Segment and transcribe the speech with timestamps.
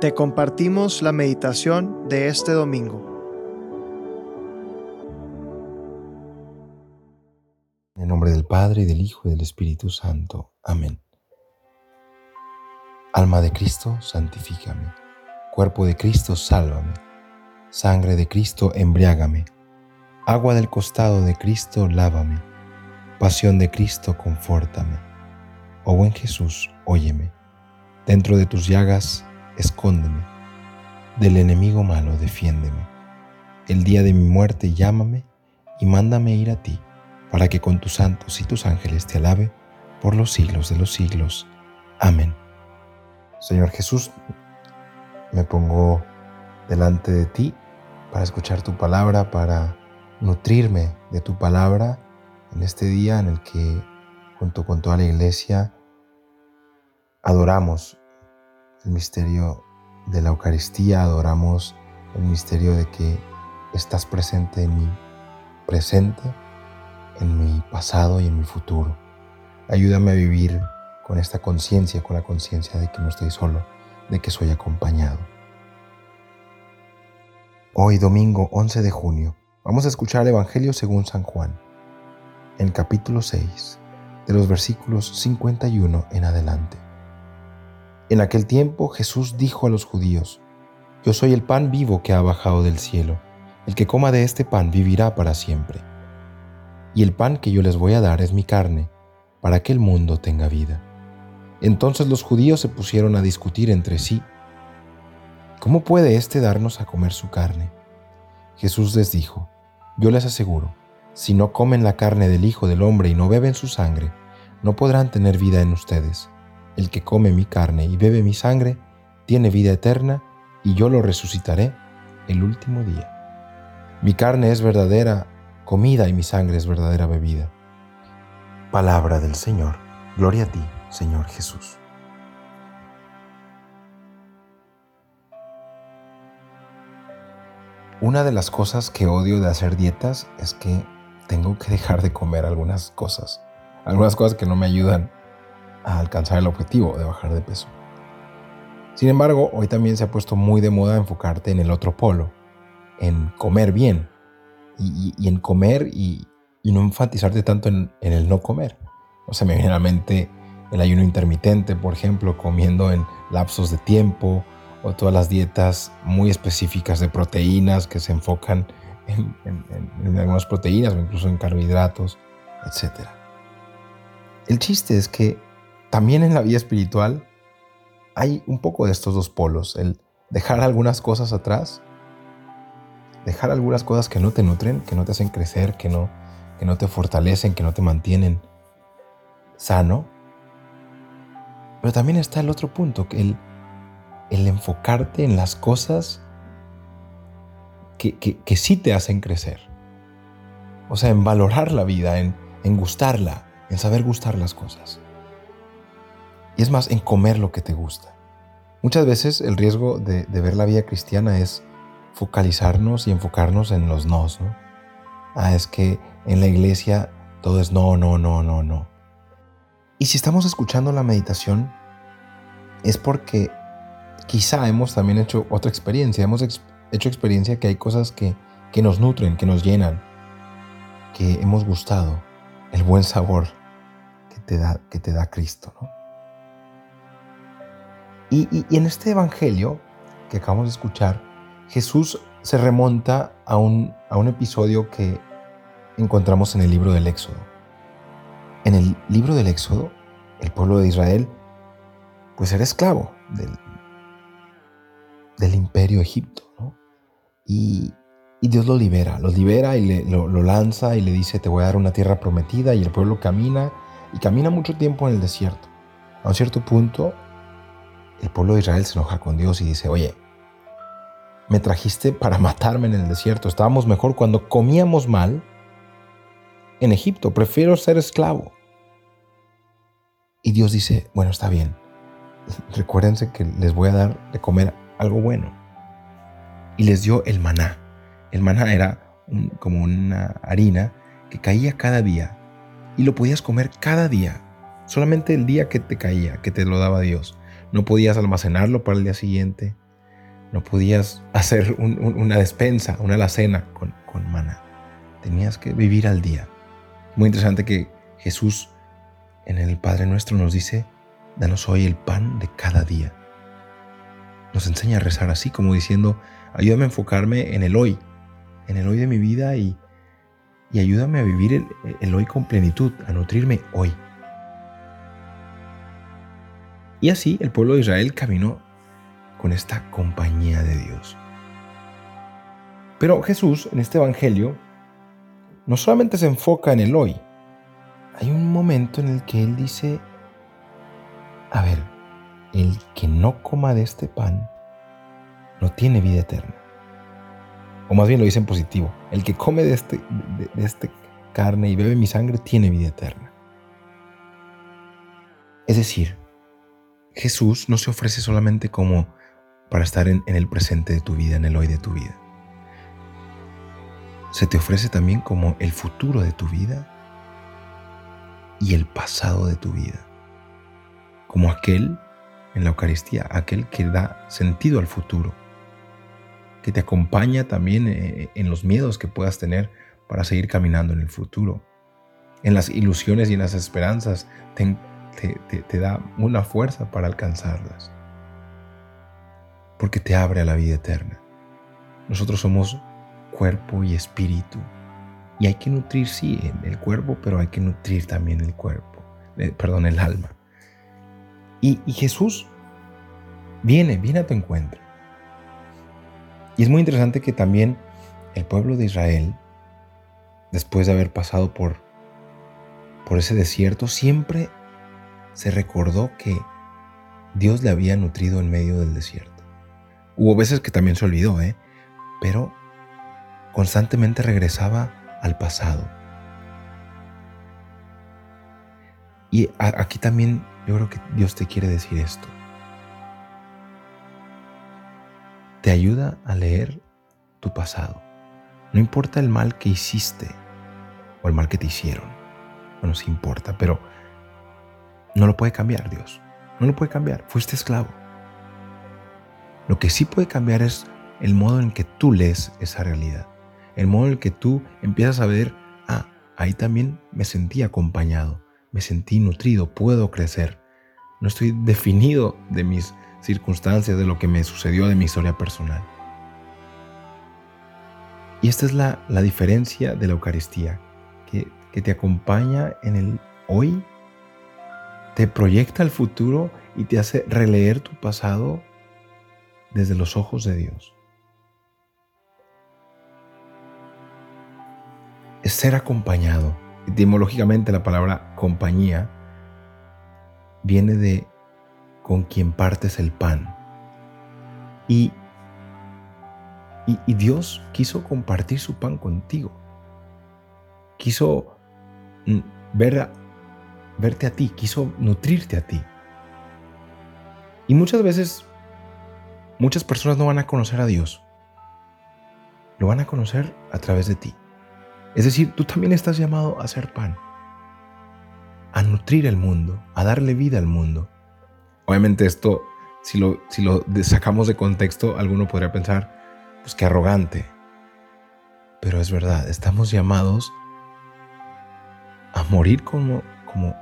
[0.00, 3.04] Te compartimos la meditación de este domingo.
[7.96, 10.52] En el nombre del Padre, y del Hijo, y del Espíritu Santo.
[10.62, 11.00] Amén.
[13.12, 14.86] Alma de Cristo, santifícame.
[15.52, 16.94] Cuerpo de Cristo, sálvame.
[17.70, 19.46] Sangre de Cristo, embriágame.
[20.28, 22.40] Agua del costado de Cristo, lávame.
[23.18, 24.96] Pasión de Cristo, confórtame.
[25.82, 27.32] Oh buen Jesús, óyeme.
[28.06, 29.24] Dentro de tus llagas,
[29.58, 30.24] escóndeme.
[31.18, 32.86] Del enemigo malo, defiéndeme.
[33.66, 35.24] El día de mi muerte, llámame
[35.80, 36.80] y mándame ir a ti,
[37.30, 39.52] para que con tus santos y tus ángeles te alabe
[40.00, 41.46] por los siglos de los siglos.
[42.00, 42.34] Amén.
[43.40, 44.10] Señor Jesús,
[45.32, 46.02] me pongo
[46.68, 47.52] delante de ti
[48.12, 49.76] para escuchar tu palabra, para
[50.20, 51.98] nutrirme de tu palabra
[52.54, 53.82] en este día en el que
[54.38, 55.74] junto con toda la iglesia
[57.22, 57.98] adoramos
[58.88, 59.62] el misterio
[60.06, 61.76] de la Eucaristía, adoramos
[62.16, 63.18] el misterio de que
[63.74, 64.88] estás presente en mi
[65.66, 66.22] presente,
[67.20, 68.96] en mi pasado y en mi futuro.
[69.68, 70.62] Ayúdame a vivir
[71.06, 73.62] con esta conciencia, con la conciencia de que no estoy solo,
[74.08, 75.18] de que soy acompañado.
[77.74, 81.60] Hoy, domingo 11 de junio, vamos a escuchar el Evangelio según San Juan,
[82.56, 83.78] en capítulo 6,
[84.26, 86.87] de los versículos 51 en adelante.
[88.10, 90.40] En aquel tiempo Jesús dijo a los judíos,
[91.04, 93.20] Yo soy el pan vivo que ha bajado del cielo.
[93.66, 95.82] El que coma de este pan vivirá para siempre.
[96.94, 98.88] Y el pan que yo les voy a dar es mi carne,
[99.42, 100.80] para que el mundo tenga vida.
[101.60, 104.22] Entonces los judíos se pusieron a discutir entre sí,
[105.60, 107.70] ¿cómo puede éste darnos a comer su carne?
[108.56, 109.50] Jesús les dijo,
[109.98, 110.74] yo les aseguro,
[111.12, 114.10] si no comen la carne del Hijo del Hombre y no beben su sangre,
[114.62, 116.30] no podrán tener vida en ustedes.
[116.78, 118.78] El que come mi carne y bebe mi sangre,
[119.26, 120.22] tiene vida eterna,
[120.62, 121.74] y yo lo resucitaré
[122.28, 123.98] el último día.
[124.00, 125.26] Mi carne es verdadera
[125.64, 127.50] comida y mi sangre es verdadera bebida.
[128.70, 129.74] Palabra del Señor.
[130.16, 131.78] Gloria a ti, Señor Jesús.
[138.00, 140.86] Una de las cosas que odio de hacer dietas es que
[141.26, 143.42] tengo que dejar de comer algunas cosas.
[143.84, 145.10] Algunas cosas que no me ayudan
[145.88, 147.66] a alcanzar el objetivo de bajar de peso.
[148.94, 152.30] Sin embargo, hoy también se ha puesto muy de moda enfocarte en el otro polo,
[153.00, 154.08] en comer bien
[154.78, 156.26] y, en comer y,
[156.64, 158.76] no enfatizarte tanto en, el no comer.
[159.26, 160.28] O sea, me viene a la mente
[160.70, 164.44] el ayuno intermitente, por ejemplo, comiendo en lapsos de tiempo,
[164.82, 168.66] o todas las dietas muy específicas de proteínas que se enfocan
[169.06, 169.34] en,
[170.04, 172.18] en algunas proteínas o incluso en carbohidratos,
[172.66, 173.08] etc.
[174.46, 175.38] El chiste es que
[175.90, 177.26] también en la vida espiritual
[178.14, 180.00] hay un poco de estos dos polos, el
[180.30, 181.82] dejar algunas cosas atrás,
[183.24, 186.10] dejar algunas cosas que no te nutren, que no te hacen crecer, que no,
[186.58, 188.40] que no te fortalecen, que no te mantienen
[189.56, 190.06] sano.
[191.80, 193.36] Pero también está el otro punto, el,
[194.30, 196.20] el enfocarte en las cosas
[197.98, 199.60] que, que, sí te hacen crecer.
[200.88, 202.34] O sea, en valorar la vida, en,
[202.64, 205.00] en gustarla, en saber gustar las cosas.
[206.58, 208.14] Y es más, en comer lo que te gusta.
[208.82, 211.62] Muchas veces el riesgo de, ver la vida cristiana es
[212.14, 214.56] focalizarnos y enfocarnos en los nos, ¿no?
[215.36, 217.10] Ah, es que en la iglesia
[217.42, 218.88] todo es no, no, no, no, no.
[220.00, 221.72] Y si estamos escuchando la meditación,
[222.82, 223.52] es porque
[224.26, 226.24] quizá hemos también hecho otra experiencia.
[226.24, 228.34] Hemos hecho experiencia que hay cosas que,
[228.72, 230.02] que nos nutren, que nos llenan,
[231.16, 232.20] que hemos gustado,
[232.72, 233.46] el buen sabor
[234.34, 235.97] que te da, que te da Cristo, ¿no?
[238.30, 239.80] Y, en este Evangelio
[240.30, 241.22] que acabamos de escuchar,
[241.68, 245.18] Jesús se remonta a un, a un episodio que
[245.96, 247.38] encontramos en el libro del Éxodo.
[248.64, 249.90] En el libro del Éxodo,
[250.40, 251.28] el pueblo de Israel,
[252.36, 253.50] pues era esclavo del,
[255.38, 256.74] del imperio Egipto, ¿no?
[257.46, 257.92] Y,
[258.40, 261.66] Dios lo libera, lo libera y lo, lo, lanza y le dice, te voy a
[261.66, 263.72] dar una tierra prometida y el pueblo camina
[264.12, 265.68] y camina mucho tiempo en el desierto.
[266.22, 267.12] A un cierto punto,
[268.22, 270.14] el pueblo de Israel se enoja con Dios y dice, oye,
[271.48, 275.42] me trajiste para matarme en el desierto, estábamos mejor cuando comíamos mal
[276.80, 278.52] en Egipto, prefiero ser esclavo.
[280.42, 281.74] Y Dios dice, bueno, está bien,
[282.76, 285.56] recuérdense que les voy a dar de comer algo bueno.
[286.76, 287.76] Y les dio el maná.
[288.30, 289.08] El maná era
[289.58, 290.92] como una harina
[291.30, 292.38] que caía cada día
[292.96, 294.40] y lo podías comer cada día,
[294.86, 297.37] solamente el día que te caía, que te lo daba Dios.
[297.72, 299.74] No podías almacenarlo para el día siguiente.
[300.52, 304.62] no podías hacer una despensa, una alacena con, con maná.
[305.22, 306.48] Tenías que vivir al día.
[307.16, 307.88] Muy interesante que
[308.18, 308.70] Jesús
[309.46, 310.86] en el Padre Nuestro nos dice,
[311.36, 313.12] danos hoy el pan de cada día.
[314.54, 316.18] Nos enseña a rezar así, como diciendo,
[316.54, 317.98] ayúdame a enfocarme en el hoy,
[318.68, 319.76] en el hoy de mi vida y,
[320.72, 321.66] y ayúdame a vivir el,
[322.00, 323.92] el hoy con plenitud, a nutrirme hoy.
[327.00, 328.60] Y así el pueblo de Israel caminó
[329.40, 331.16] con esta compañía de Dios.
[332.98, 334.56] Pero Jesús en este Evangelio
[335.66, 337.16] no solamente se enfoca en el hoy,
[338.20, 340.00] hay un momento en el que Él dice,
[341.52, 341.78] a ver,
[342.52, 344.48] el que no coma de este pan
[345.60, 346.54] no tiene vida eterna.
[347.88, 350.00] O más bien lo dice en positivo, el que come de este,
[350.54, 350.90] de, este
[351.32, 353.32] carne y bebe mi sangre tiene vida eterna.
[355.66, 356.16] Es decir,
[357.18, 359.12] Jesús no se ofrece solamente como
[359.70, 362.16] para estar en, el presente de tu vida, en el hoy de tu vida.
[364.30, 366.88] Se te ofrece también como el futuro de tu vida
[368.60, 370.06] y el pasado de tu vida.
[371.26, 371.98] Como aquel
[372.54, 375.34] en la Eucaristía, aquel que da sentido al futuro,
[376.62, 379.70] que te acompaña también eh, en los miedos que puedas tener
[380.08, 381.64] para seguir caminando en el futuro.
[382.44, 384.28] En las ilusiones y en las esperanzas
[385.18, 387.92] te da una fuerza para alcanzarlas
[389.78, 391.18] porque te abre a la vida eterna.
[392.08, 392.80] Nosotros somos
[393.30, 394.58] cuerpo y espíritu.
[395.38, 399.02] Y hay que nutrir, sí, el cuerpo, pero hay que nutrir también el cuerpo,
[399.36, 400.32] eh, perdón, el alma.
[401.60, 402.46] Y, y Jesús
[403.62, 404.80] viene, viene a tu encuentro.
[406.56, 407.78] Y es muy interesante que también
[408.34, 409.34] el pueblo de Israel,
[410.50, 411.76] después de haber pasado por,
[413.06, 414.48] por ese desierto, siempre
[415.38, 416.36] se recordó que
[417.34, 419.44] Dios le había nutrido en medio del desierto.
[420.16, 421.54] Hubo veces que también se olvidó, ¿eh?
[422.20, 422.52] pero
[423.52, 424.92] constantemente regresaba
[425.22, 425.88] al pasado.
[429.30, 432.26] Y aquí también yo creo que Dios te quiere decir esto.
[435.62, 436.82] Te ayuda a leer
[437.38, 438.02] tu pasado.
[438.72, 440.26] No importa el mal que hiciste
[441.22, 442.08] o el mal que te hicieron.
[442.80, 443.78] Bueno, sí importa, pero
[445.18, 446.20] no lo puede cambiar Dios.
[446.60, 447.24] No lo puede cambiar.
[447.28, 447.88] Fuiste esclavo.
[449.68, 450.86] Lo que sí puede cambiar es
[451.20, 453.26] el modo en que tú lees esa realidad.
[453.76, 455.54] El modo en que tú empiezas a ver,
[455.86, 456.06] ah,
[456.36, 458.42] ahí también me sentí acompañado,
[458.72, 460.58] me sentí nutrido, puedo crecer.
[461.20, 465.82] No estoy definido de mis circunstancias, de lo que me sucedió, de mi historia personal.
[468.40, 470.80] Y esta es la, la diferencia de la Eucaristía,
[471.30, 473.82] que, que te acompaña en el hoy,
[475.18, 478.62] te proyecta al futuro y te hace releer tu pasado
[479.74, 480.94] desde los ojos de Dios.
[485.42, 486.56] Es ser acompañado.
[486.86, 489.10] Etimológicamente la palabra compañía
[490.62, 491.26] viene de
[492.04, 493.56] con quien partes el pan.
[494.86, 495.10] Y,
[496.86, 499.50] y, Dios quiso compartir su pan contigo.
[500.96, 501.58] Quiso
[502.24, 502.38] mm,
[502.74, 503.10] ver
[503.98, 505.82] verte a ti, quiso nutrirte a ti.
[507.66, 508.48] Y muchas veces
[509.60, 511.20] Muchas personas no van a conocer a Dios.
[512.78, 514.34] Lo van a conocer a través de ti.
[515.16, 517.16] Es decir, tú también estás llamado a hacer pan,
[518.72, 521.08] a nutrir el mundo, a darle vida al mundo.
[521.86, 522.62] Obviamente esto,
[523.02, 527.44] si lo, si lo sacamos de contexto, alguno podría pensar, pues qué arrogante.
[528.80, 530.52] Pero es verdad, estamos llamados
[532.32, 533.74] a morir como, como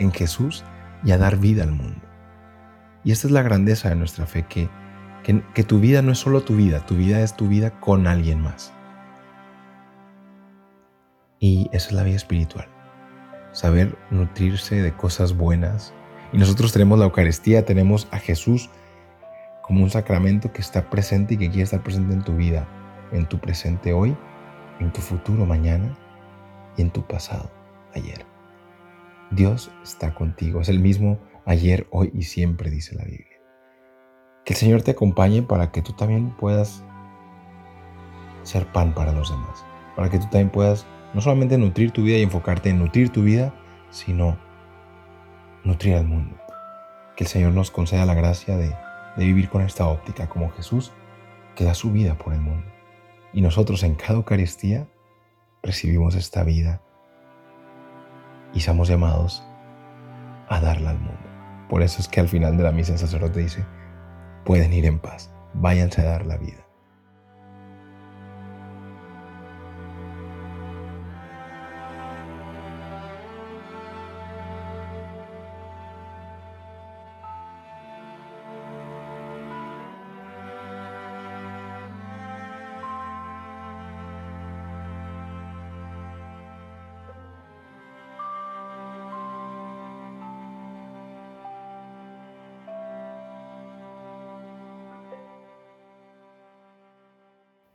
[0.00, 0.64] en Jesús
[1.04, 2.00] y a dar vida al mundo.
[3.04, 4.68] Y esta es la grandeza de nuestra fe, que
[5.22, 8.40] que, tu vida no es solo tu vida, tu vida es tu vida con alguien
[8.40, 8.72] más.
[11.38, 12.68] Y esa es la vida espiritual.
[13.52, 15.92] Saber nutrirse de cosas buenas.
[16.32, 18.70] Y nosotros tenemos la Eucaristía, tenemos a Jesús
[19.62, 22.68] como un sacramento que está presente y que quiere estar presente en tu vida,
[23.12, 24.16] en tu presente hoy,
[24.80, 25.96] en tu futuro mañana
[26.76, 27.50] y en tu pasado
[27.94, 28.29] ayer.
[29.30, 33.38] Dios está contigo, es el mismo ayer, hoy y siempre, dice la Biblia.
[34.44, 36.84] Que el Señor te acompañe para que tú también puedas
[38.42, 39.64] ser pan para los demás.
[39.94, 43.22] Para que tú también puedas no solamente nutrir tu vida y enfocarte en nutrir tu
[43.22, 43.54] vida,
[43.90, 44.36] sino
[45.64, 46.36] nutrir al mundo.
[47.16, 48.74] Que el Señor nos conceda la gracia de,
[49.16, 50.92] de vivir con esta óptica como Jesús
[51.54, 52.66] que da su vida por el mundo.
[53.32, 54.88] Y nosotros en cada Eucaristía
[55.62, 56.82] recibimos esta vida
[58.52, 59.44] y somos llamados
[60.48, 61.20] a darla al mundo.
[61.68, 63.64] Por eso es que al final de la misa el sacerdote dice,
[64.44, 65.32] pueden ir en paz.
[65.52, 66.69] váyanse a dar la vida.